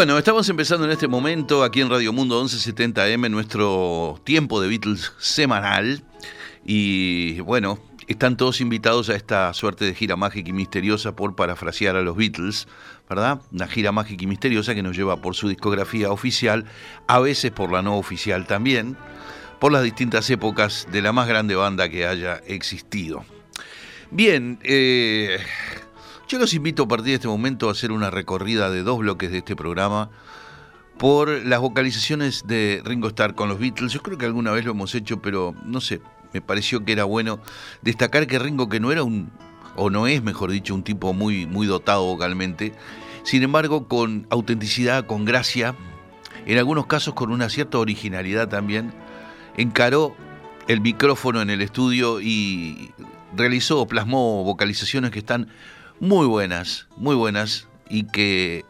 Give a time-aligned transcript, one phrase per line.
[0.00, 5.12] Bueno, estamos empezando en este momento aquí en Radio Mundo 1170M nuestro tiempo de Beatles
[5.18, 6.02] semanal
[6.64, 11.96] y bueno, están todos invitados a esta suerte de gira mágica y misteriosa por parafrasear
[11.96, 12.66] a los Beatles,
[13.10, 13.42] ¿verdad?
[13.52, 16.64] Una gira mágica y misteriosa que nos lleva por su discografía oficial,
[17.06, 18.96] a veces por la no oficial también,
[19.58, 23.22] por las distintas épocas de la más grande banda que haya existido.
[24.10, 25.40] Bien, eh,
[26.30, 29.32] yo los invito a partir de este momento a hacer una recorrida de dos bloques
[29.32, 30.10] de este programa
[30.96, 33.92] por las vocalizaciones de Ringo Starr con los Beatles.
[33.92, 36.00] Yo creo que alguna vez lo hemos hecho, pero no sé,
[36.32, 37.40] me pareció que era bueno
[37.82, 39.32] destacar que Ringo, que no era un,
[39.74, 42.74] o no es, mejor dicho, un tipo muy, muy dotado vocalmente,
[43.24, 45.74] sin embargo, con autenticidad, con gracia,
[46.46, 48.94] en algunos casos con una cierta originalidad también,
[49.56, 50.14] encaró
[50.68, 52.92] el micrófono en el estudio y
[53.36, 55.48] realizó, plasmó vocalizaciones que están
[56.00, 58.64] muy buenas, muy buenas y que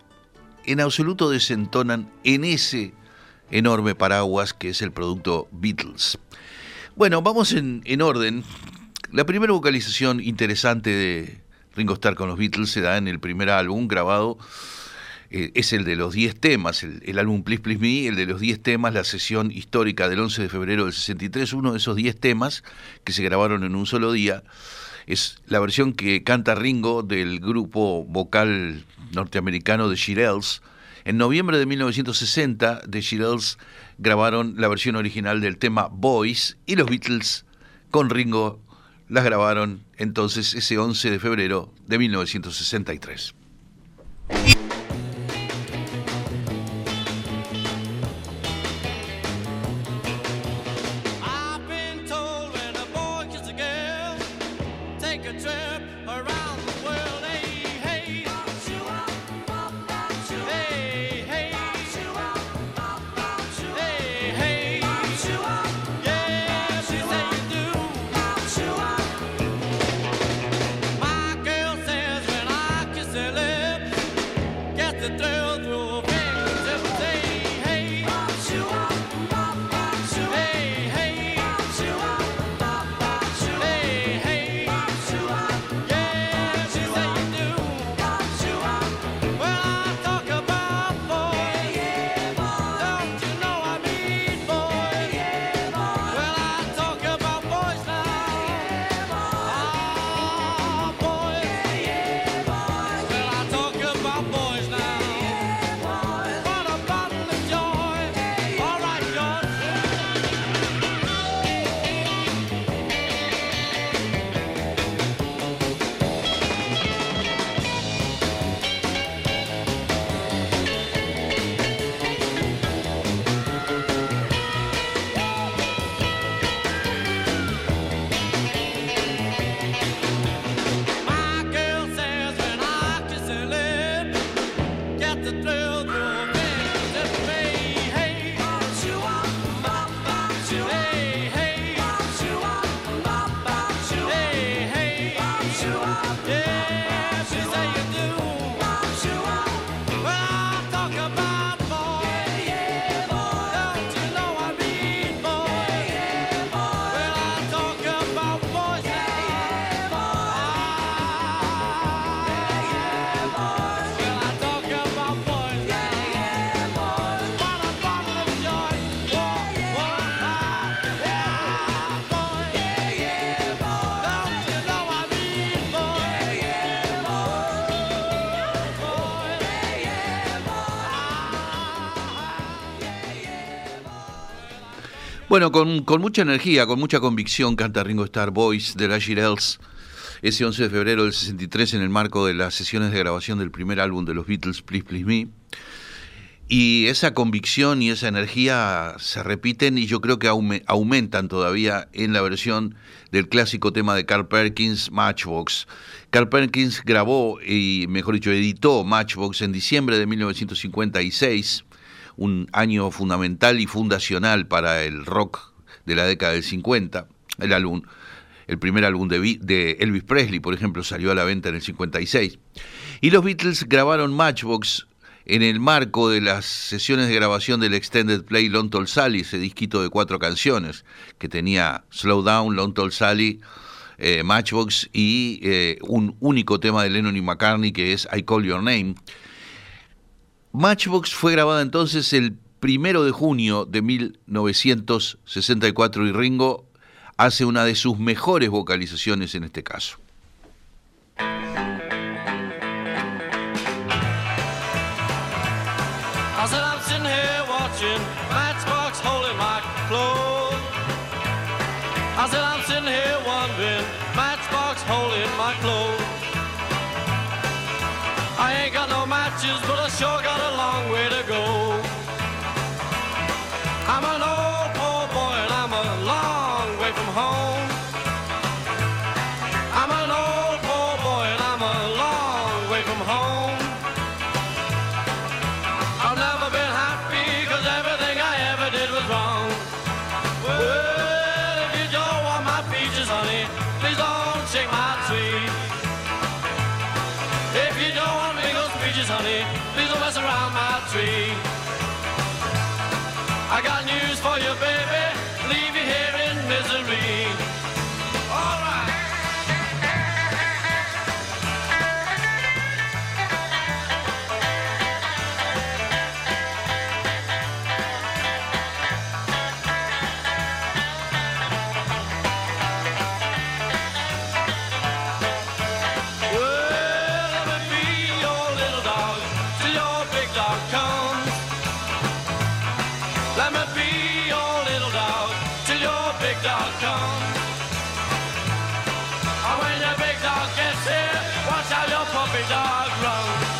[0.65, 2.93] en absoluto desentonan en ese
[3.53, 6.19] enorme paraguas que es el producto Beatles.
[6.97, 8.45] Bueno, vamos en, orden.
[9.13, 11.41] La primera vocalización interesante de
[11.77, 14.37] Ringo Starr con los Beatles se da en el primer álbum grabado.
[15.31, 18.27] Eh, es el de los 10 temas, el, el, álbum Please Please Me, el de
[18.27, 21.95] los 10 temas, la sesión histórica del 11 de febrero del 63, uno de esos
[21.95, 22.65] 10 temas
[23.05, 24.43] que se grabaron en un solo día
[25.07, 30.63] es la versión que canta Ringo del grupo vocal norteamericano de Shirelles.
[31.05, 33.59] En noviembre de 1960, The Shirelles
[33.99, 37.45] grabaron la versión original del tema Boys y los Beatles
[37.91, 38.61] con Ringo
[39.09, 43.35] las grabaron entonces ese 11 de febrero de 1963.
[185.31, 189.61] Bueno, con, mucha energía, con mucha convicción canta Ringo Starr Boys de la Girels
[190.23, 193.53] ese 11 de febrero del 63 en el marco de las sesiones de grabación del
[193.53, 195.29] primer álbum de los Beatles, Please Please Me.
[196.49, 202.13] Y esa convicción y esa energía se repiten y yo creo que aumentan todavía en
[202.13, 202.75] la versión
[203.13, 205.69] del clásico tema de Carl Perkins, Matchbox.
[206.11, 211.67] Carl Perkins grabó y, mejor dicho, editó Matchbox en diciembre de 1956,
[212.21, 215.55] un año fundamental y fundacional para el rock
[215.87, 217.09] de la década del 50.
[217.39, 217.81] El álbum,
[218.47, 222.39] el primer álbum de, Elvis Presley, por ejemplo, salió a la venta en el 56.
[223.01, 224.87] Y los Beatles grabaron Matchbox
[225.25, 229.39] en el marco de las sesiones de grabación del Extended Play Long Tall Sally, ese
[229.39, 230.85] disquito de cuatro canciones
[231.19, 233.41] que tenía Slow Down, Long Tall Sally,
[233.97, 238.45] eh, Matchbox y eh, un único tema de Lennon y McCartney que es I Call
[238.45, 238.97] Your Name.
[240.53, 246.67] Matchbox fue grabada entonces el primero de junio de 1964 y Ringo
[247.17, 249.99] hace una de sus mejores vocalizaciones en este caso.
[342.33, 343.60] happy dog road.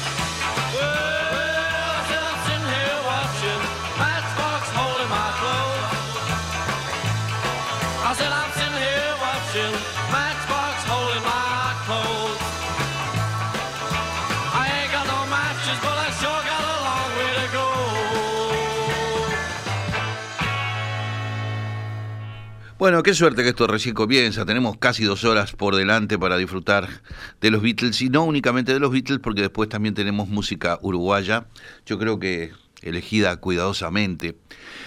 [22.81, 24.47] Bueno, qué suerte que esto recién comienza.
[24.47, 26.89] Tenemos casi dos horas por delante para disfrutar
[27.39, 31.47] de los Beatles y no únicamente de los Beatles, porque después también tenemos música uruguaya.
[31.85, 34.39] Yo creo que elegida cuidadosamente.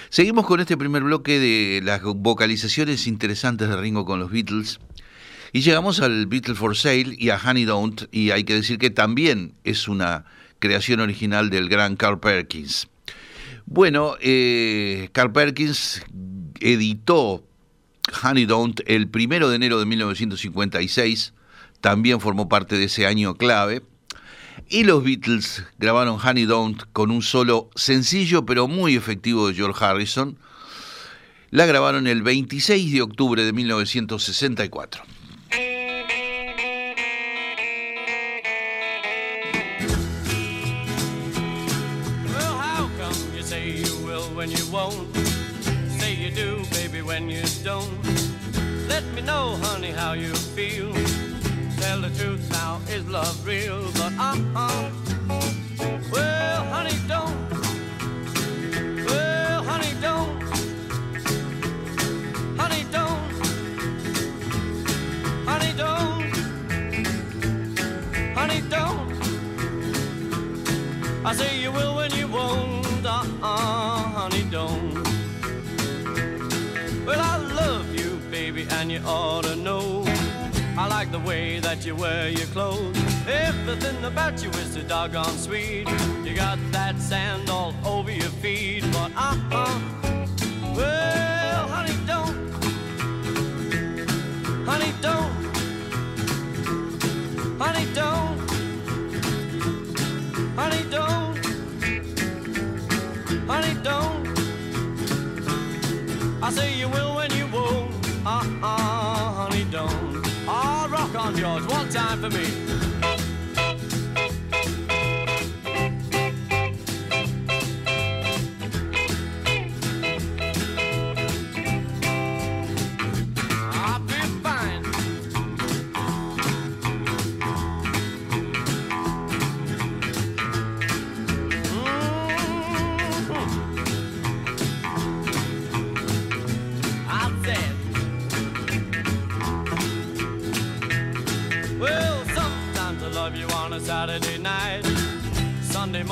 [0.09, 4.79] Seguimos con este primer bloque de las vocalizaciones interesantes de Ringo con los Beatles.
[5.51, 8.89] Y llegamos al Beatles for Sale y a Honey Don't, y hay que decir que
[8.89, 10.25] también es una
[10.57, 12.87] creación original del gran Carl Perkins.
[13.67, 16.03] Bueno, eh, Carl Perkins
[16.59, 17.43] editó
[18.21, 21.33] Honey Don't el primero de enero de 1956,
[21.81, 23.83] también formó parte de ese año clave.
[24.69, 29.83] Y los Beatles grabaron Honey Don't con un solo sencillo pero muy efectivo de George
[29.83, 30.38] Harrison.
[31.50, 35.03] La grabaron el 26 de octubre de 1964.
[53.13, 53.84] Love real?
[53.93, 54.89] But uh-uh.
[56.12, 57.38] Well, honey, don't.
[59.05, 60.41] Well, honey, don't.
[62.60, 63.32] Honey, don't.
[65.48, 66.34] Honey, don't.
[68.34, 69.08] Honey, don't.
[71.24, 73.05] I say you will when you won't.
[73.05, 75.03] Uh-uh, honey, don't.
[77.05, 80.12] Well, I love you, baby, and you ought to know.
[81.03, 82.98] Like the way that you wear your clothes.
[83.27, 85.86] Everything about you is so doggone sweet.
[86.24, 89.81] You got that sand all over your feet, but uh-uh.
[90.74, 92.53] Well, honey, don't.
[94.65, 95.33] Honey, don't.
[97.60, 98.39] Honey, don't.
[100.55, 101.38] Honey, don't.
[103.45, 104.27] Honey, don't.
[106.41, 107.91] I say you will when you won't.
[108.25, 110.02] Uh-uh, honey, don't.
[110.45, 112.82] Oh, rock on, George, one time for me.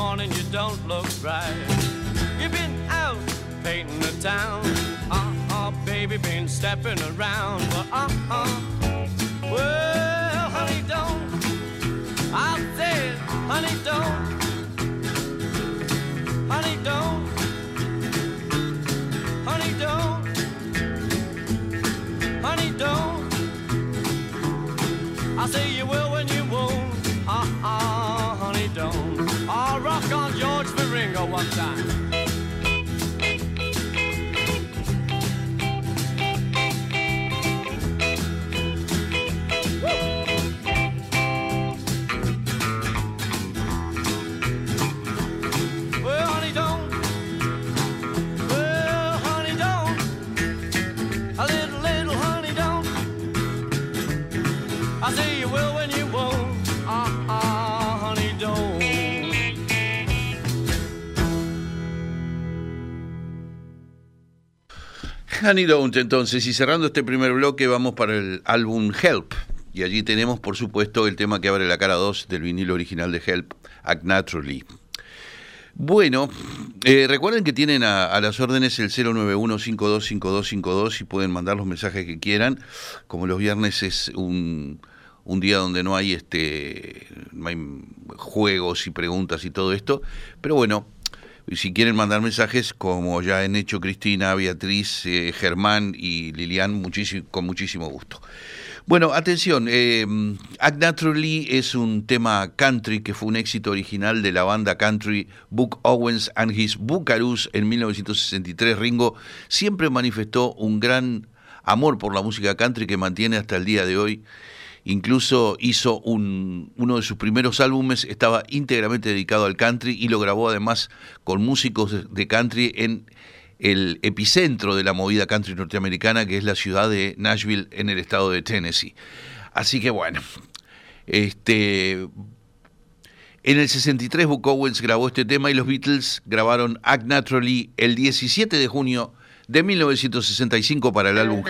[0.01, 1.55] Morning you don't look right.
[2.39, 3.24] You've been out
[3.63, 4.62] painting the town.
[5.12, 7.60] Uh uh, baby, been stepping around.
[7.72, 8.50] Well, uh uh.
[9.53, 11.24] Well, honey, don't.
[12.50, 13.13] I said,
[13.51, 14.24] honey, don't.
[16.51, 17.22] Honey, don't.
[19.50, 20.22] Honey, don't.
[22.48, 23.22] Honey, don't.
[25.41, 26.91] I say you will when you won't.
[27.27, 27.80] Uh
[30.13, 32.00] on George Ferringo one time.
[65.51, 69.34] Honey Don't, entonces, y cerrando este primer bloque, vamos para el álbum Help.
[69.74, 73.12] Y allí tenemos, por supuesto, el tema que abre la cara 2 del vinilo original
[73.12, 73.51] de Help,
[73.84, 74.63] Act Naturally.
[75.74, 76.29] Bueno,
[76.86, 82.05] eh, recuerden que tienen a, a las órdenes el 091-525252 y pueden mandar los mensajes
[82.05, 82.58] que quieran.
[83.08, 84.79] Como los viernes es un,
[85.25, 87.58] un día donde no hay este no hay
[88.15, 90.01] juegos y preguntas y todo esto.
[90.39, 90.88] Pero bueno,
[91.51, 96.83] si quieren mandar mensajes, como ya han hecho Cristina, Beatriz, eh, Germán y Lilian,
[97.31, 98.21] con muchísimo gusto.
[98.88, 100.05] Bueno, atención, eh,
[100.60, 105.27] Act Naturally es un tema country que fue un éxito original de la banda country
[105.50, 108.77] Book Owens and His Buckaroos en 1963.
[108.77, 109.15] Ringo
[109.50, 111.27] siempre manifestó un gran
[111.63, 114.24] amor por la música country que mantiene hasta el día de hoy.
[114.83, 120.19] Incluso hizo un, uno de sus primeros álbumes, estaba íntegramente dedicado al country y lo
[120.19, 120.89] grabó además
[121.23, 123.05] con músicos de- country en
[123.59, 128.00] el epicentro de la movida country norteamericana, que es la ciudad de Nashville en el
[128.00, 128.95] estado de Tennessee.
[129.53, 130.19] Así que bueno,
[131.05, 132.07] este,
[133.43, 137.93] en el 63 Buck Owens grabó este tema y los Beatles grabaron Act Naturally el
[137.93, 139.13] 17 de junio
[139.47, 141.43] de 1965 para el álbum.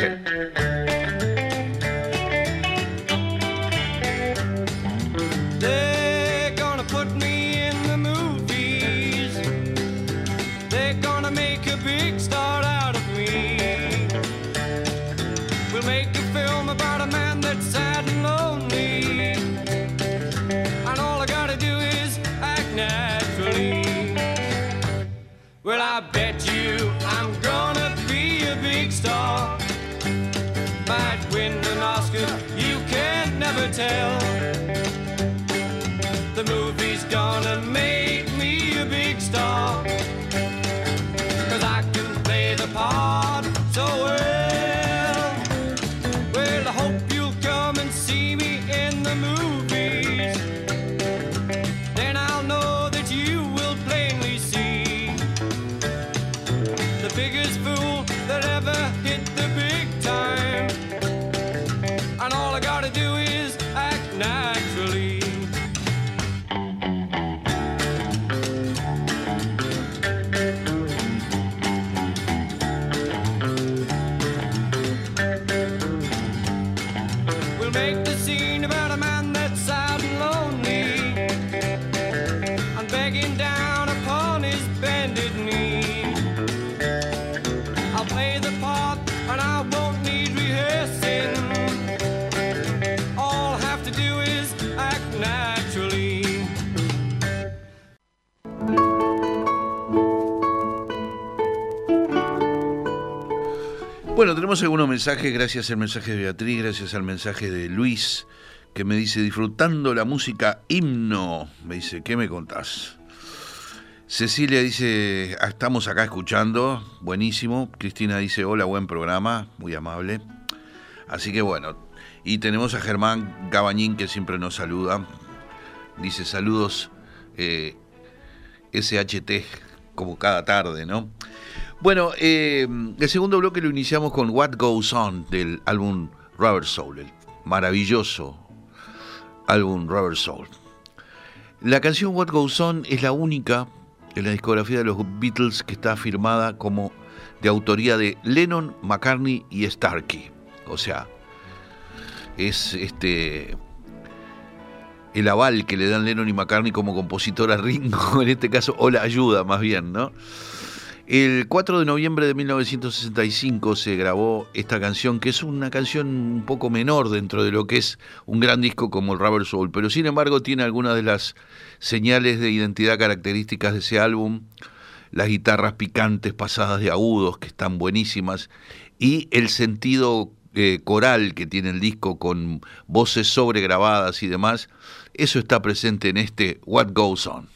[104.51, 108.27] Tenemos algunos mensajes, gracias al mensaje de Beatriz, gracias al mensaje de Luis,
[108.73, 111.49] que me dice, disfrutando la música himno.
[111.65, 112.97] Me dice, ¿qué me contás?
[114.07, 117.71] Cecilia dice, "Ah, estamos acá escuchando, buenísimo.
[117.77, 120.19] Cristina dice, hola, buen programa, muy amable.
[121.07, 121.77] Así que bueno,
[122.25, 125.07] y tenemos a Germán Gabañín que siempre nos saluda.
[126.01, 126.91] Dice, saludos
[127.37, 127.77] eh,
[128.73, 129.45] SHT,
[129.95, 131.09] como cada tarde, ¿no?
[131.81, 132.67] Bueno, eh,
[132.99, 137.11] el segundo bloque lo iniciamos con What Goes On del álbum Rubber Soul, el
[137.43, 138.37] maravilloso
[139.47, 140.47] álbum Rubber Soul.
[141.59, 143.67] La canción What Goes On es la única
[144.13, 146.91] en la discografía de los Beatles que está firmada como
[147.41, 150.29] de autoría de Lennon, McCartney y Starkey.
[150.67, 151.07] O sea,
[152.37, 153.57] es este
[155.15, 158.75] el aval que le dan Lennon y McCartney como compositor a Ringo, en este caso,
[158.77, 160.11] o la ayuda más bien, ¿no?
[161.07, 166.43] El 4 de noviembre de 1965 se grabó esta canción, que es una canción un
[166.45, 169.89] poco menor dentro de lo que es un gran disco como el Rubber Soul, pero
[169.89, 171.35] sin embargo tiene algunas de las
[171.79, 174.41] señales de identidad características de ese álbum,
[175.11, 178.49] las guitarras picantes pasadas de agudos, que están buenísimas,
[178.99, 184.69] y el sentido eh, coral que tiene el disco con voces sobregrabadas y demás,
[185.13, 187.49] eso está presente en este What Goes On.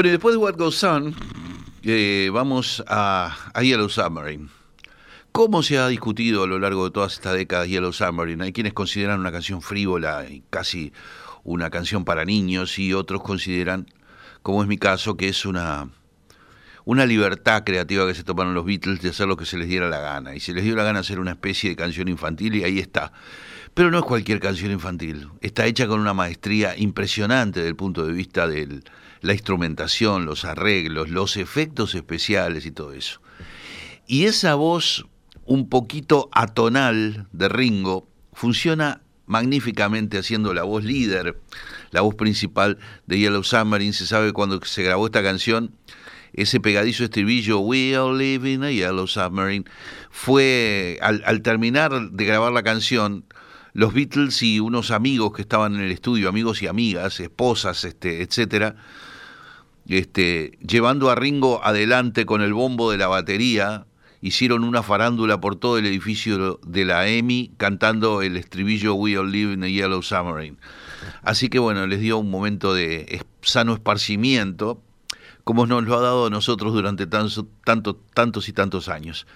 [0.00, 1.14] Bueno, y después de What Goes On,
[1.82, 4.48] eh, vamos a, Yellow Submarine.
[5.30, 8.44] ¿Cómo se ha discutido a lo largo de todas estas décadas Yellow Submarine?
[8.44, 10.94] Hay quienes consideran una canción frívola y casi
[11.44, 13.88] una canción para niños y otros consideran,
[14.40, 15.90] como es mi caso, que es una,
[16.86, 19.90] una libertad creativa que se tomaron los Beatles de hacer lo que se les diera
[19.90, 20.34] la gana.
[20.34, 23.12] Y se les dio la gana hacer una especie de canción infantil y ahí está.
[23.74, 25.28] Pero no es cualquier canción infantil.
[25.42, 28.82] Está hecha con una maestría impresionante desde el punto de vista del
[29.20, 33.20] la instrumentación, los arreglos, los efectos especiales y todo eso.
[34.06, 35.06] Y esa voz
[35.44, 41.40] un poquito atonal de Ringo funciona magníficamente haciendo la voz líder,
[41.92, 43.92] la voz principal de Yellow Submarine.
[43.92, 45.76] Se sabe cuando se grabó esta canción,
[46.32, 49.64] ese pegadizo estribillo, We are living a Yellow Submarine,
[50.10, 53.24] fue al, al terminar de grabar la canción,
[53.72, 58.22] los Beatles y unos amigos que estaban en el estudio, amigos y amigas, esposas, este,
[58.22, 58.74] etcétera,
[59.98, 63.86] este, llevando a Ringo adelante con el bombo de la batería,
[64.20, 69.30] hicieron una farándula por todo el edificio de la EMI cantando el estribillo We All
[69.30, 70.58] Live in a Yellow Submarine.
[71.22, 74.82] Así que bueno, les dio un momento de sano esparcimiento,
[75.44, 77.46] como nos lo ha dado a nosotros durante tanto,
[78.14, 79.26] tantos y tantos años.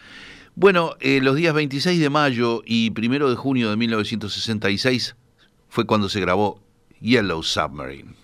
[0.55, 5.17] Bueno, eh, los días 26 de mayo y 1 de junio de 1966
[5.69, 6.63] fue cuando se grabó
[7.01, 8.24] Yellow Submarine.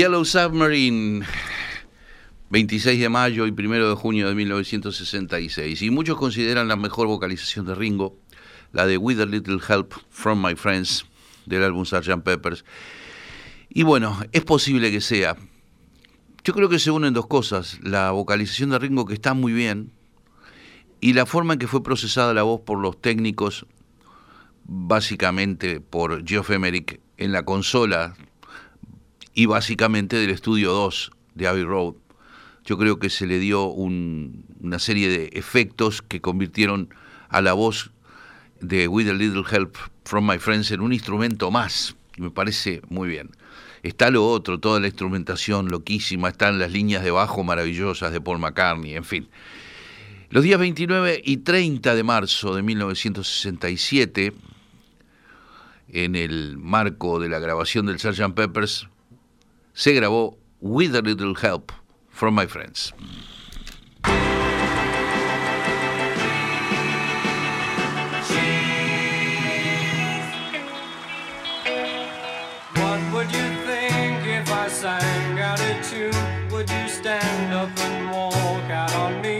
[0.00, 1.26] Yellow Submarine,
[2.48, 5.82] 26 de mayo y 1 de junio de 1966.
[5.82, 8.16] Y muchos consideran la mejor vocalización de Ringo,
[8.72, 11.04] la de With a Little Help from My Friends,
[11.44, 12.22] del álbum Sgt.
[12.24, 12.64] Peppers.
[13.68, 15.36] Y bueno, es posible que sea.
[16.44, 19.92] Yo creo que se unen dos cosas, la vocalización de Ringo que está muy bien
[21.02, 23.66] y la forma en que fue procesada la voz por los técnicos,
[24.64, 28.16] básicamente por Geoff Emerick en la consola
[29.34, 31.94] y básicamente del estudio 2 de Abbey Road.
[32.64, 36.92] Yo creo que se le dio un- una serie de efectos que convirtieron
[37.28, 37.90] a la voz
[38.60, 41.96] de With a Little Help from My Friends en un instrumento más.
[42.16, 43.30] Y me parece muy bien.
[43.82, 48.38] Está lo otro, toda la instrumentación loquísima, están las líneas de bajo maravillosas de Paul
[48.38, 49.28] McCartney, en fin.
[50.28, 54.34] Los días 29 y 30 de marzo de 1967,
[55.88, 58.34] en el marco de la grabación del Sgt.
[58.34, 58.86] Peppers,
[59.74, 61.72] se grabó With a Little Help
[62.10, 62.92] from My Friends.
[76.60, 79.39] Would you stand up and walk out on me?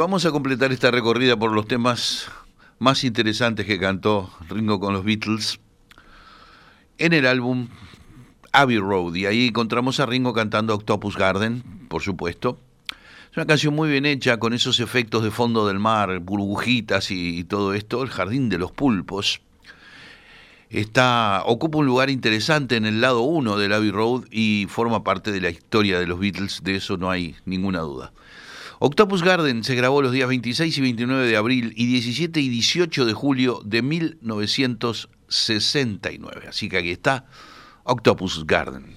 [0.00, 2.30] Vamos a completar esta recorrida por los temas
[2.78, 5.60] más interesantes que cantó Ringo con los Beatles
[6.96, 7.68] en el álbum
[8.50, 9.14] Abbey Road.
[9.16, 12.58] Y ahí encontramos a Ringo cantando Octopus Garden, por supuesto.
[13.30, 17.44] Es una canción muy bien hecha, con esos efectos de fondo del mar, burbujitas y,
[17.44, 19.42] todo esto, el jardín de los pulpos.
[20.70, 25.30] Está, ocupa un lugar interesante en el lado 1 del Abbey Road y forma parte
[25.30, 28.12] de la historia de los Beatles, de eso no hay ninguna duda.
[28.82, 33.04] Octopus Garden se grabó los días 26 y 29 de abril y 17 y 18
[33.04, 36.46] de julio de 1969.
[36.48, 37.26] Así que aquí está
[37.84, 38.96] Octopus Garden.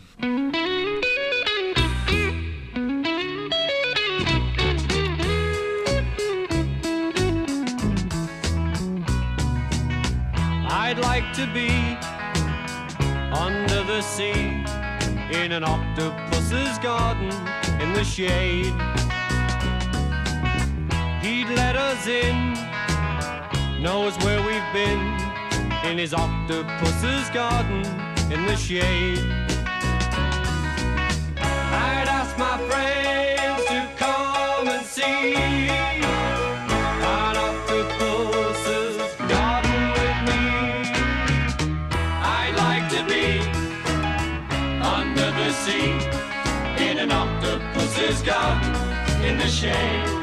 [10.70, 11.98] I'd like to be
[13.38, 14.64] under the sea
[15.44, 17.34] in an octopus's garden
[17.82, 18.74] in the shade.
[22.04, 22.54] Us in,
[23.82, 25.00] knows where we've been,
[25.86, 27.86] in his octopus's garden
[28.32, 29.20] in the shade.
[31.38, 36.04] I'd ask my friends to come and see an
[37.48, 38.98] octopus's
[39.30, 40.44] garden with me.
[42.40, 43.40] I'd like to be
[44.82, 45.92] under the sea
[46.84, 48.76] in an octopus's garden
[49.24, 50.23] in the shade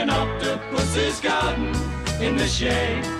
[0.00, 1.74] An octopus's garden
[2.22, 3.19] in the shade.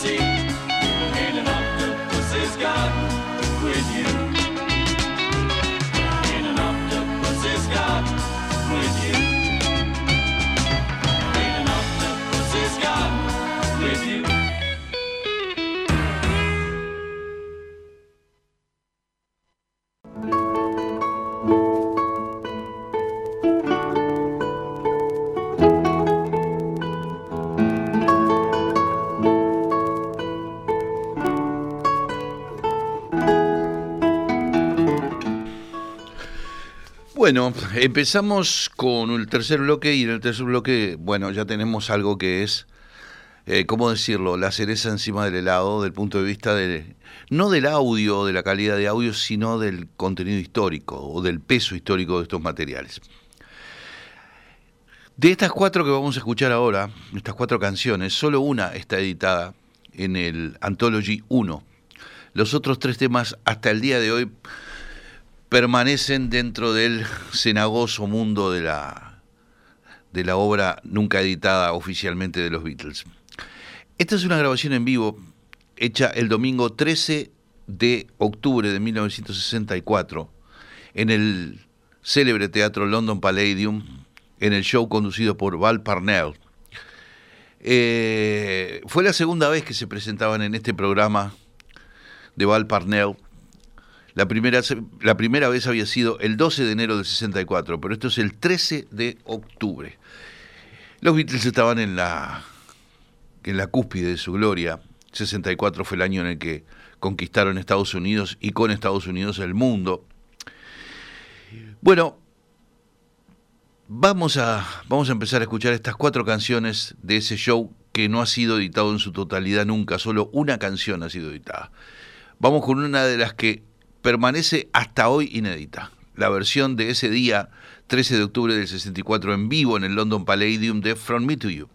[0.00, 3.09] sea in an octopus's garden
[37.30, 42.18] Bueno, empezamos con el tercer bloque y en el tercer bloque, bueno, ya tenemos algo
[42.18, 42.66] que es,
[43.46, 46.96] eh, ¿cómo decirlo?, la cereza encima del helado, del punto de vista de,
[47.28, 51.76] no del audio, de la calidad de audio, sino del contenido histórico o del peso
[51.76, 53.00] histórico de estos materiales.
[55.16, 59.54] De estas cuatro que vamos a escuchar ahora, estas cuatro canciones, solo una está editada
[59.92, 61.62] en el Anthology 1.
[62.32, 64.32] Los otros tres temas hasta el día de hoy
[65.50, 69.20] permanecen dentro del cenagoso mundo de la,
[70.12, 73.04] de la obra nunca editada oficialmente de los Beatles.
[73.98, 75.18] Esta es una grabación en vivo
[75.76, 77.32] hecha el domingo 13
[77.66, 80.30] de octubre de 1964
[80.94, 81.66] en el
[82.00, 83.84] célebre teatro London Palladium,
[84.38, 86.34] en el show conducido por Val Parnell.
[87.58, 91.34] Eh, fue la segunda vez que se presentaban en este programa
[92.36, 93.16] de Val Parnell
[94.14, 94.60] la primera,
[95.00, 98.34] la primera vez había sido el 12 de enero del 64, pero esto es el
[98.34, 99.98] 13 de octubre.
[101.00, 102.42] Los Beatles estaban en la,
[103.44, 104.80] en la cúspide de su gloria.
[105.12, 106.64] 64 fue el año en el que
[106.98, 110.04] conquistaron Estados Unidos y con Estados Unidos el mundo.
[111.80, 112.18] Bueno,
[113.88, 118.20] vamos a, vamos a empezar a escuchar estas cuatro canciones de ese show que no
[118.20, 121.72] ha sido editado en su totalidad nunca, solo una canción ha sido editada.
[122.38, 123.64] Vamos con una de las que
[124.02, 127.50] permanece hasta hoy inédita, la versión de ese día,
[127.86, 131.50] 13 de octubre del 64, en vivo en el London Palladium de From Me to
[131.50, 131.68] You.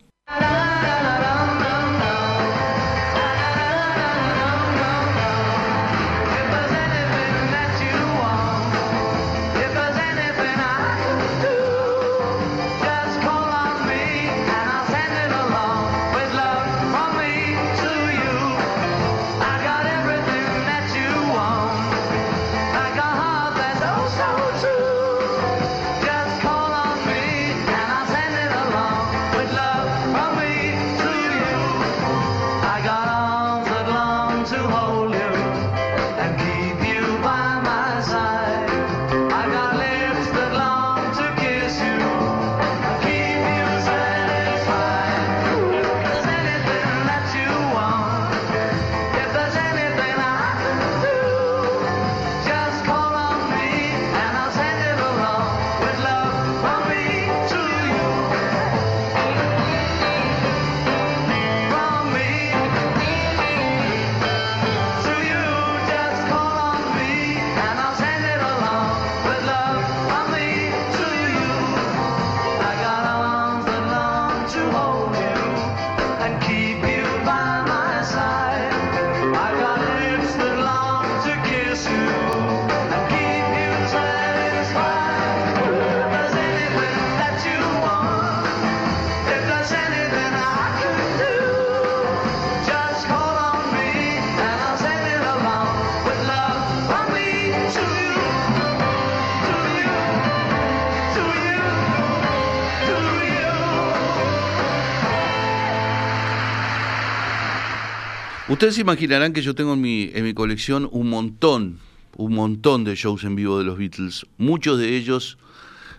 [108.55, 111.79] Ustedes imaginarán que yo tengo en mi, en mi colección un montón,
[112.15, 115.37] un montón de shows en vivo de los Beatles, muchos de ellos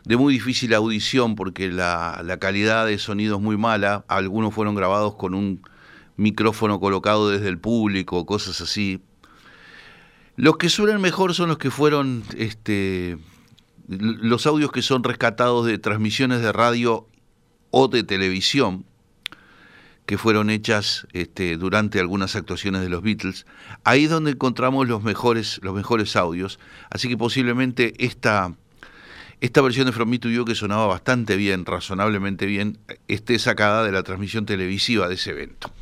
[0.06, 5.16] de muy difícil audición porque la, calidad de sonido es muy mala, algunos fueron grabados
[5.16, 5.60] con un
[6.16, 9.02] micrófono colocado desde el público, cosas así.
[10.36, 13.18] Los que suenan mejor son los que fueron este,
[13.86, 17.06] los audios que son rescatados de transmisiones de radio
[17.70, 18.86] o de televisión
[20.06, 23.44] que fueron hechas este, durante algunas actuaciones de los Beatles.
[23.84, 26.58] Ahí es donde encontramos los mejores, los mejores audios.
[26.90, 28.54] Así que posiblemente esta,
[29.40, 32.78] esta versión de From Me to You, que sonaba bastante bien, razonablemente bien,
[33.08, 35.72] esté sacada de la transmisión televisiva de ese evento.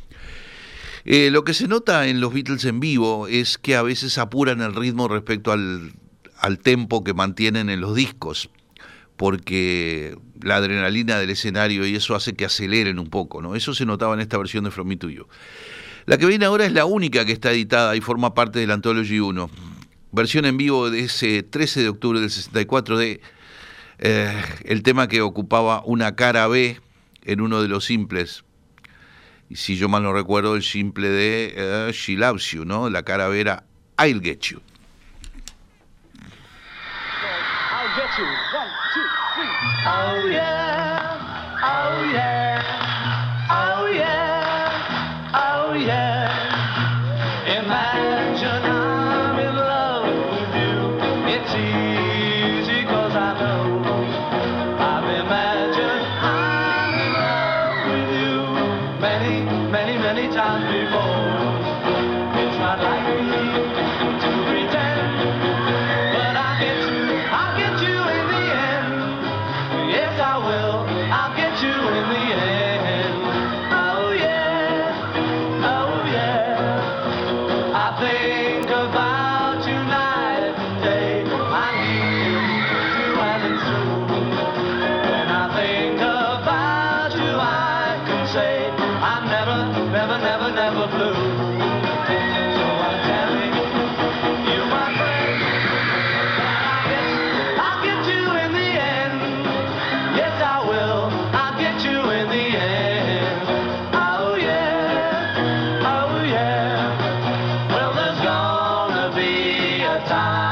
[1.05, 4.61] Eh, lo que se nota en los Beatles en vivo es que a veces apuran
[4.61, 5.93] el ritmo respecto al,
[6.39, 8.49] al tempo que mantienen en los discos
[9.15, 13.55] porque la adrenalina del escenario y eso hace que aceleren un poco, ¿no?
[13.55, 15.27] Eso se notaba en esta versión de From Me to You.
[16.05, 19.19] La que viene ahora es la única que está editada y forma parte del Anthology
[19.19, 19.49] 1.
[20.11, 23.21] Versión en vivo de ese 13 de octubre del 64 de
[23.97, 26.79] eh, el tema que ocupaba una cara B
[27.23, 28.43] en uno de los simples.
[29.49, 32.89] Y si yo mal no recuerdo, el simple de eh, She Loves You, ¿no?
[32.89, 33.65] La cara B era
[34.03, 34.61] I'll Get You.
[39.85, 40.54] Oh yeah,
[109.15, 110.44] be a time.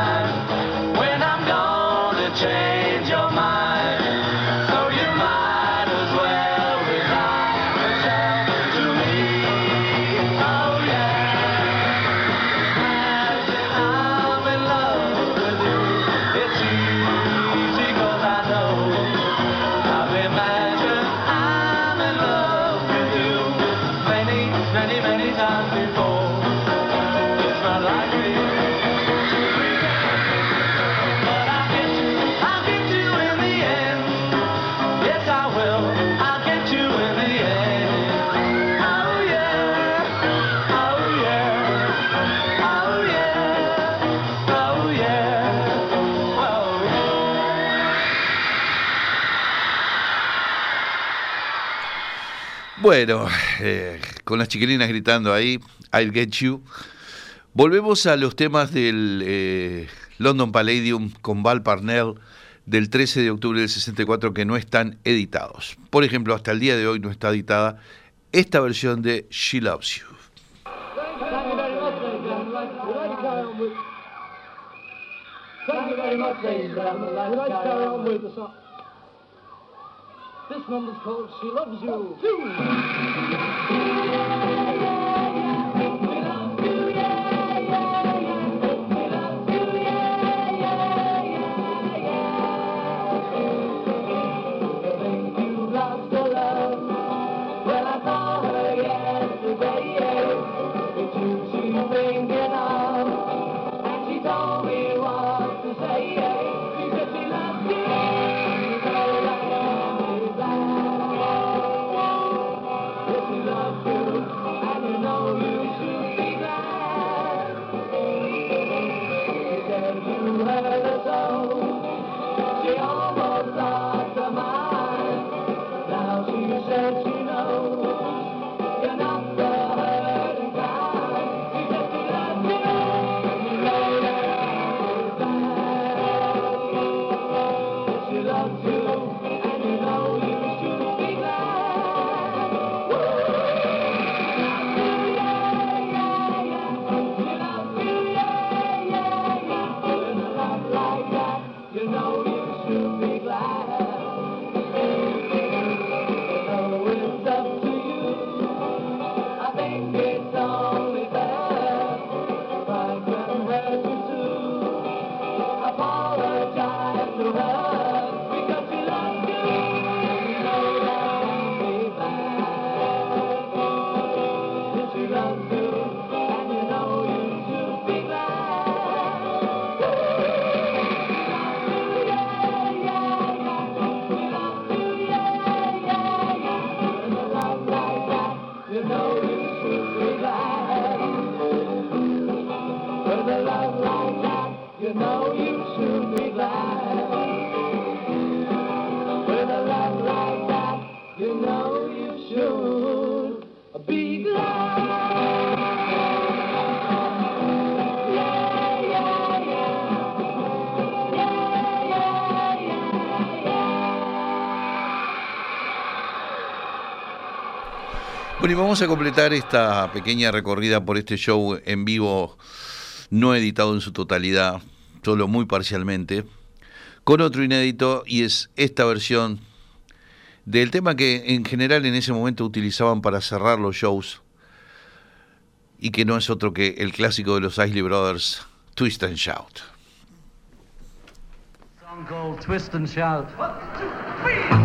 [52.84, 53.28] Bueno,
[53.62, 55.58] eh, con las chiquilinas gritando ahí,
[55.94, 56.62] I'll get you.
[57.54, 62.16] Volvemos a los temas del eh, London Palladium con Val Parnell
[62.66, 65.78] del 13 de octubre del 64 que no están editados.
[65.92, 67.78] Por ejemplo, hasta el día de hoy no está editada
[68.34, 70.08] esta versión de She Loves You.
[75.66, 78.52] Thank you very much, carry on with the song.
[80.54, 82.16] This number's called She Loves You.
[83.76, 85.03] Oh,
[218.40, 222.38] Bueno, y vamos a completar esta pequeña recorrida por este show en vivo,
[223.10, 224.62] no editado en su totalidad,
[225.04, 226.26] solo muy parcialmente,
[227.04, 229.40] con otro inédito y es esta versión
[230.46, 234.22] del tema que en general en ese momento utilizaban para cerrar los shows
[235.80, 239.74] y que no es otro que el clásico de los Isley Brothers, Twist and Shout.
[241.94, 243.30] song called Twist and Shout.
[243.38, 244.62] You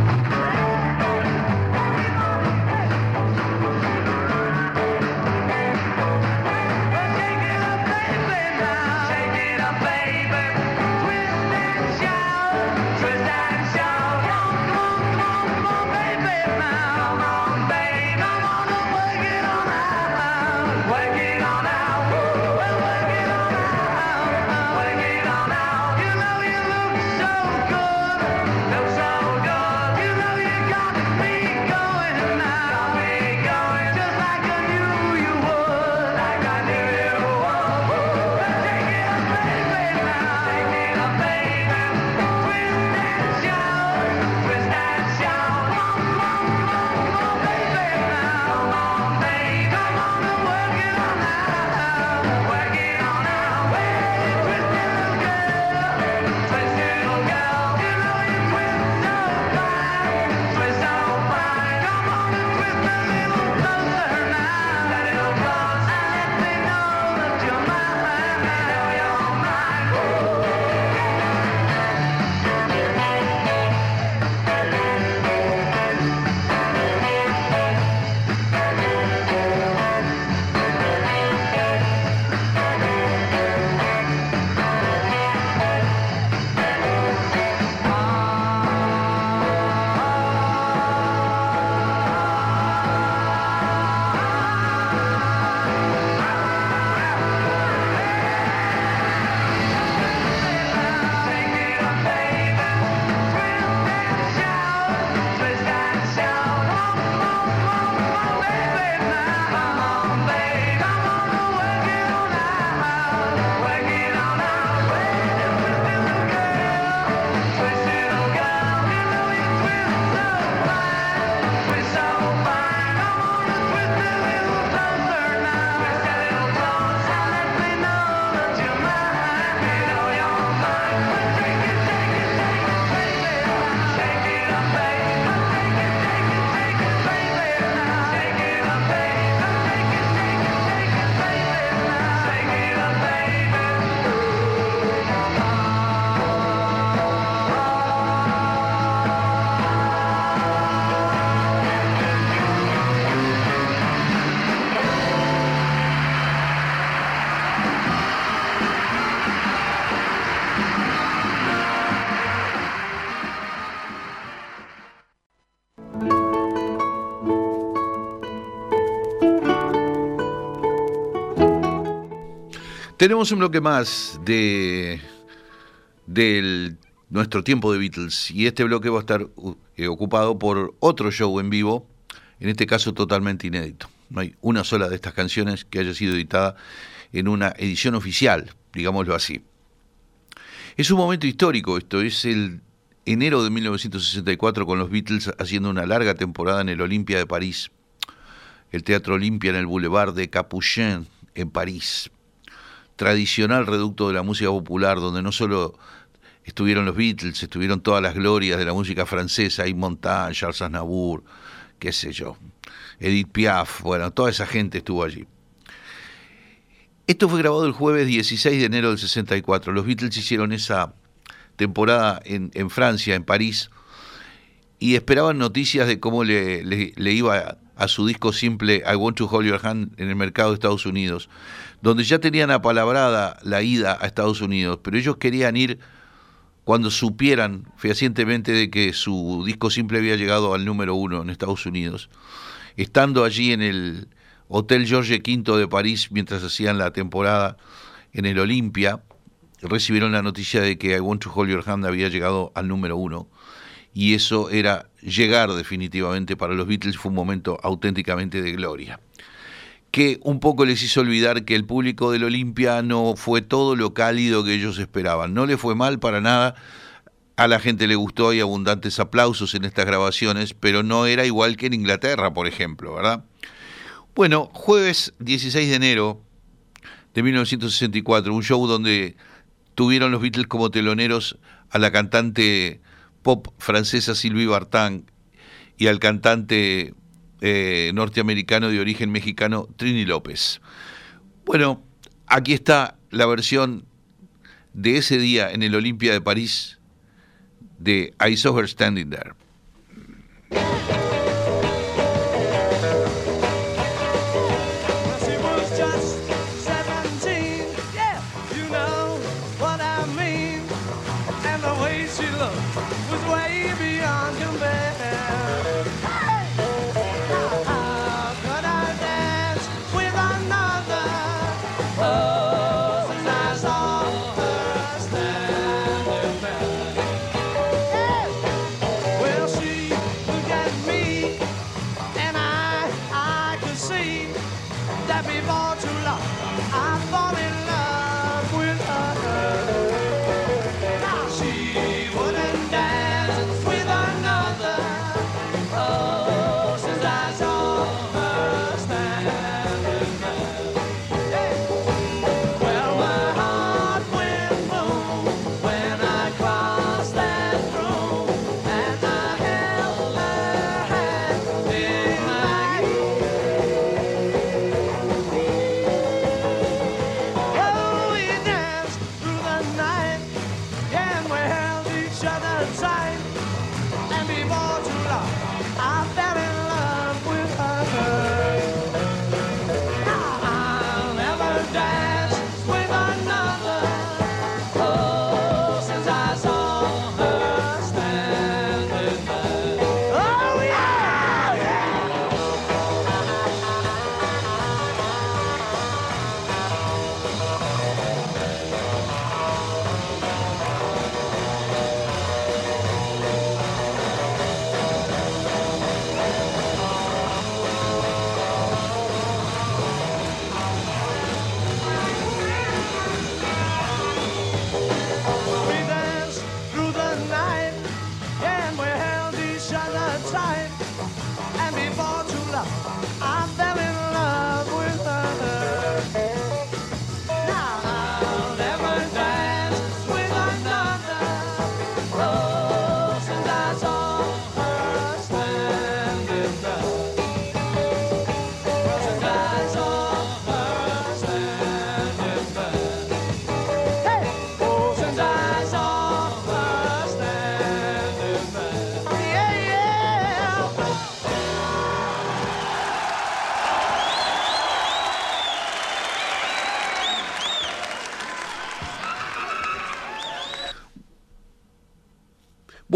[172.99, 175.01] Tenemos un bloque más de
[177.11, 181.13] nuestro tiempo de Beatles y este bloque va a estar uh, eh, ocupado por otro
[181.13, 181.87] show en vivo,
[182.41, 183.89] en este caso totalmente inédito.
[184.11, 186.57] No hay una sola de estas canciones que haya sido editada
[187.13, 189.43] en una edición oficial, digámoslo así.
[190.77, 192.63] Es un momento histórico esto, es el
[193.07, 197.71] enero de 1964 con los Beatles haciendo una larga temporada en el Olympia de París,
[198.73, 202.11] el Teatro Olympia en el Boulevard de Capuchin en París,
[202.99, 205.79] tradicional reducto de la música popular donde no solo
[206.43, 211.23] estuvieron los Beatles, estuvieron todas las glorias de la música francesa, Yves Montand, Charles Aznavour,
[211.79, 212.37] qué sé yo,
[212.99, 215.27] Edith Piaf, bueno, toda esa gente estuvo allí.
[217.07, 219.73] Esto fue grabado el jueves 16 de enero del 64.
[219.73, 220.93] Los Beatles hicieron esa
[221.55, 223.71] temporada en, Francia, en París,
[224.81, 229.27] y esperaban noticias de cómo le, le, iba a, su disco simple I Want to
[229.27, 231.29] Hold Your Hand en el mercado de Estados Unidos,
[231.81, 235.79] donde ya tenían apalabrada la ida a Estados Unidos, pero ellos querían ir
[236.65, 241.65] cuando supieran fehacientemente de que su disco simple había llegado al número uno en Estados
[241.67, 242.11] Unidos,
[242.77, 244.09] estando allí en el
[244.49, 247.57] Hotel George V de París mientras hacían la temporada
[248.13, 249.03] en el Olimpia,
[249.63, 252.97] recibieron la noticia de que I Want to Hold Your Hand había llegado al número
[252.97, 253.29] uno.
[253.95, 259.01] Y eso era llegar definitivamente para los Beatles, fue un momento auténticamente de gloria
[259.91, 263.95] que un poco les hizo olvidar que el público del Olimpia no fue todo lo
[263.95, 265.35] cálido que ellos esperaban.
[265.35, 266.55] No le fue mal para nada,
[267.37, 271.57] a la gente le gustó, hay abundantes aplausos en estas grabaciones, pero no era igual
[271.57, 273.25] que en Inglaterra, por ejemplo, ¿verdad?
[274.15, 276.21] Bueno, jueves 16 de enero
[277.15, 279.17] de 1964, un show donde
[279.77, 281.39] tuvieron los Beatles como teloneros
[281.71, 282.81] a la cantante
[283.23, 285.11] pop francesa Sylvie Vartan
[285.77, 286.95] y al cantante
[287.41, 290.61] eh, norteamericano de origen mexicano, Trini López.
[291.45, 291.83] Bueno,
[292.27, 293.87] aquí está la versión
[294.75, 296.79] de ese día en el Olimpia de París
[297.79, 299.33] de I Saw Her Standing There.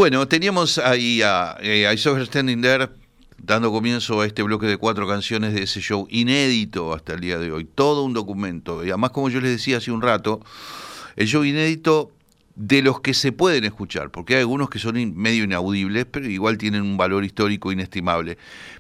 [0.03, 2.89] Bueno, teníamos ahí a, eh, I Saw Her Standing There,
[3.39, 7.39] dando comienzo a este bloque de cuatro canciones de ese show inédito hasta el día
[7.39, 7.65] de hoy.
[7.73, 8.85] Todo un documento.
[8.85, 10.41] Y además, como yo les decía hace un rato,
[11.15, 12.11] el show inédito
[12.55, 16.59] de los que se pueden escuchar, porque hay algunos que son medio inaudibles, pero igual
[16.59, 18.37] tienen un valor histórico inestimable.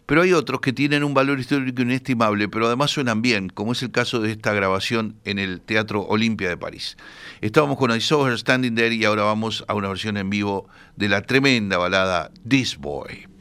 [0.06, 3.82] Pero hay otros que tienen un valor histórico inestimable, pero además suenan bien, como es
[3.82, 6.96] el caso de esta grabación en el Teatro Olimpia de París.
[7.40, 11.08] Estábamos con I Saw Standing There y ahora vamos a una versión en vivo de
[11.08, 13.31] la tremenda balada This Boy.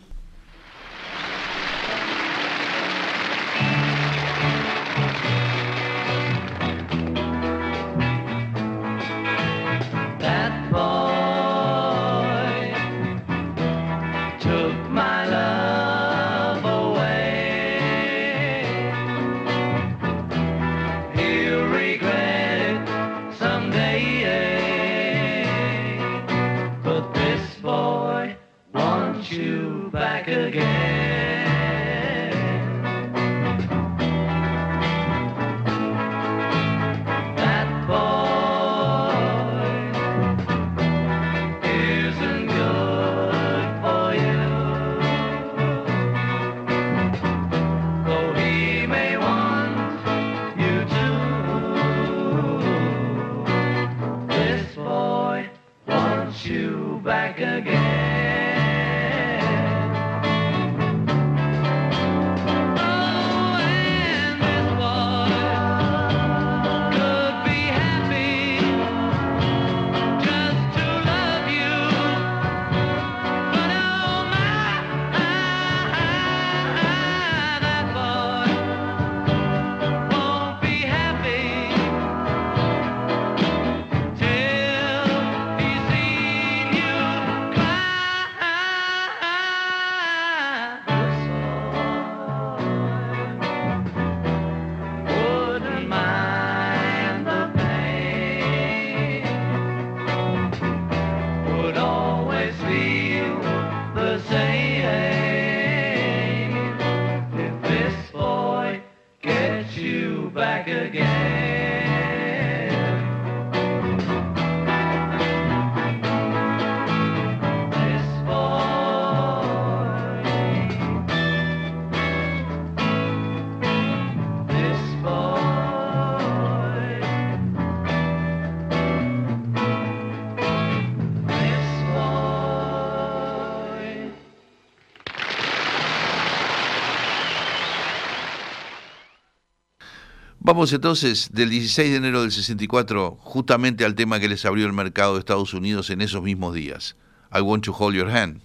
[140.52, 144.74] Vamos entonces del 16 de enero del 64 justamente al tema que les abrió el
[144.74, 146.97] mercado de Estados Unidos en esos mismos días.
[147.34, 148.41] I want to hold your hand.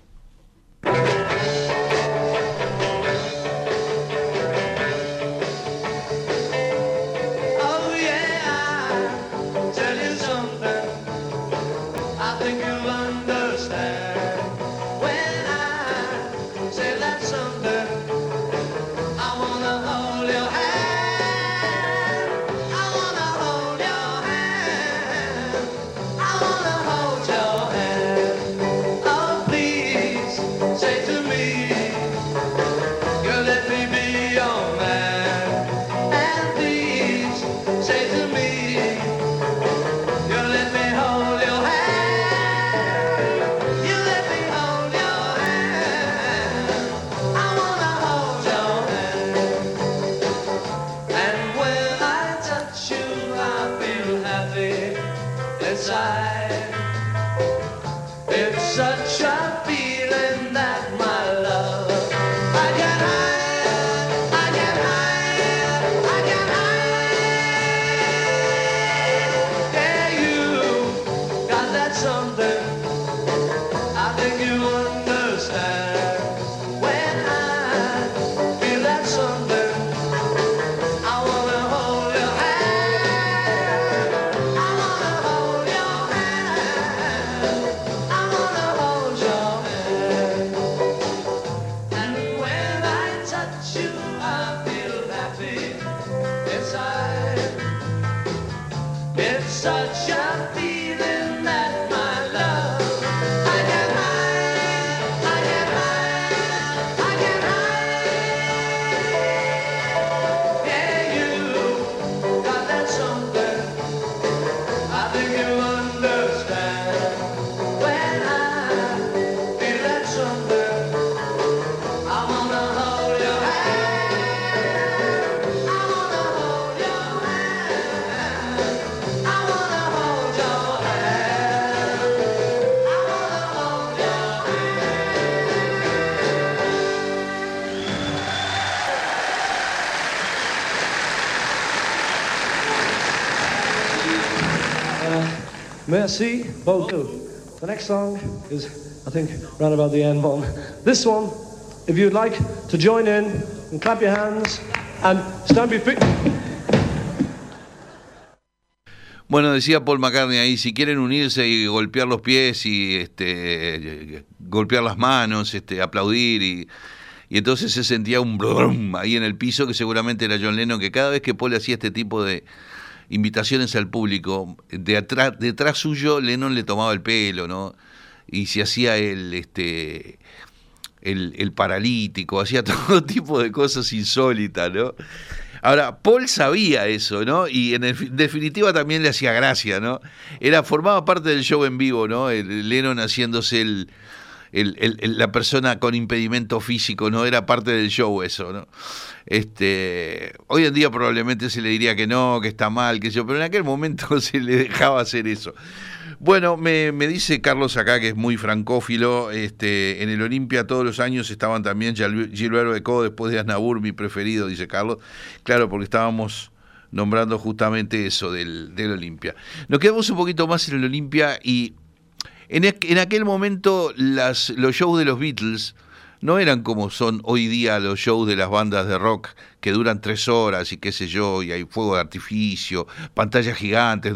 [146.07, 147.03] Merci beaucoup.
[147.59, 148.17] The next song
[148.49, 148.67] is,
[149.09, 149.29] I think,
[149.59, 150.47] round about the end one.
[150.85, 151.33] This one,
[151.89, 152.39] if you'd like
[152.69, 153.25] to join in
[153.73, 154.61] and clap your hands
[155.03, 155.99] and stamp your feet.
[159.27, 164.85] Bueno, decía Paul McCartney ahí, si quieren unirse y golpear los pies y este, golpear
[164.85, 166.69] las manos, este, aplaudir y,
[167.29, 170.79] y entonces se sentía un brum ahí en el piso que seguramente era John Lennon,
[170.79, 172.45] que cada vez que Paul hacía este tipo de
[173.09, 177.75] invitaciones al público, de atrás, detrás suyo Lennon le tomaba el pelo, ¿no?
[178.27, 180.19] Y se hacía el, este,
[181.03, 184.95] el, el paralítico, hacía todo tipo de cosas insólitas, ¿no?
[185.63, 187.49] Ahora, Paul sabía eso, ¿no?
[187.49, 187.83] Y en
[188.13, 190.01] definitiva también le hacía gracia, ¿no?
[190.39, 192.31] Era, formaba parte del show en vivo, ¿no?
[192.31, 193.87] El Lennon haciéndose
[194.65, 198.69] la persona con impedimento físico, no era parte del show eso, ¿no?
[199.27, 203.27] Este, hoy en día probablemente se le diría que no, que está mal, que yo,
[203.27, 205.55] pero en aquel momento se le dejaba hacer eso.
[206.19, 210.85] Bueno, me, me, dice Carlos acá, que es muy francófilo, este, en el Olimpia todos
[210.85, 214.99] los años estaban también Gilberto Eco después de Asnabur, mi preferido, dice Carlos.
[215.43, 216.53] Claro, porque estábamos
[216.91, 219.35] nombrando justamente eso del, del Olimpia.
[219.69, 221.75] Nos quedamos un poquito más en el Olimpia y
[222.49, 225.75] en, en aquel momento las, los shows de los Beatles
[226.21, 229.31] no eran como son hoy día los shows de las bandas de rock
[229.67, 234.15] que duran tres horas y qué sé yo, y hay fuego de artificio, pantallas gigantes.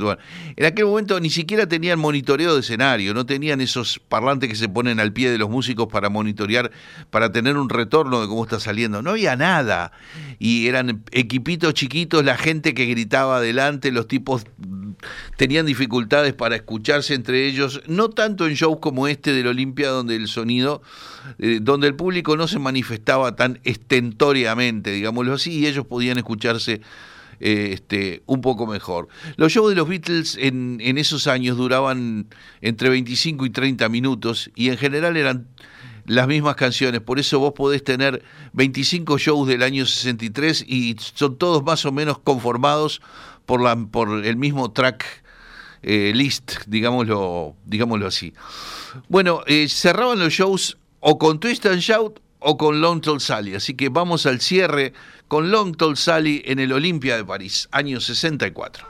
[0.54, 4.68] En aquel momento ni siquiera tenían monitoreo de escenario, no tenían esos parlantes que se
[4.68, 6.70] ponen al pie de los músicos para monitorear,
[7.10, 9.02] para tener un retorno de cómo está saliendo.
[9.02, 9.90] No había nada.
[10.38, 14.44] Y eran equipitos chiquitos, la gente que gritaba adelante, los tipos
[15.36, 20.14] tenían dificultades para escucharse entre ellos, no tanto en shows como este del Olimpia, donde
[20.14, 20.82] el sonido,
[21.38, 26.80] eh, donde el público no se manifestaba tan estentóreamente, digámoslo así, y ellos podían escucharse
[27.40, 29.08] eh, este, un poco mejor.
[29.36, 32.26] Los shows de los Beatles en, esos años duraban
[32.60, 35.48] entre 25 y 30 minutos y en general eran
[36.04, 38.22] las mismas canciones, por eso vos podés tener
[38.52, 43.00] 25 shows del año 63 y son todos más o menos conformados
[43.46, 45.22] por, la, por el mismo track
[45.82, 48.34] eh, list, digámoslo, digámoslo así.
[49.08, 53.54] Bueno, eh, cerraban los shows o con Twist and Shout o con Long Tall Sally,
[53.54, 54.92] así que vamos al cierre
[55.28, 58.86] con Long Tall Sally en el Olimpia de París, año 64.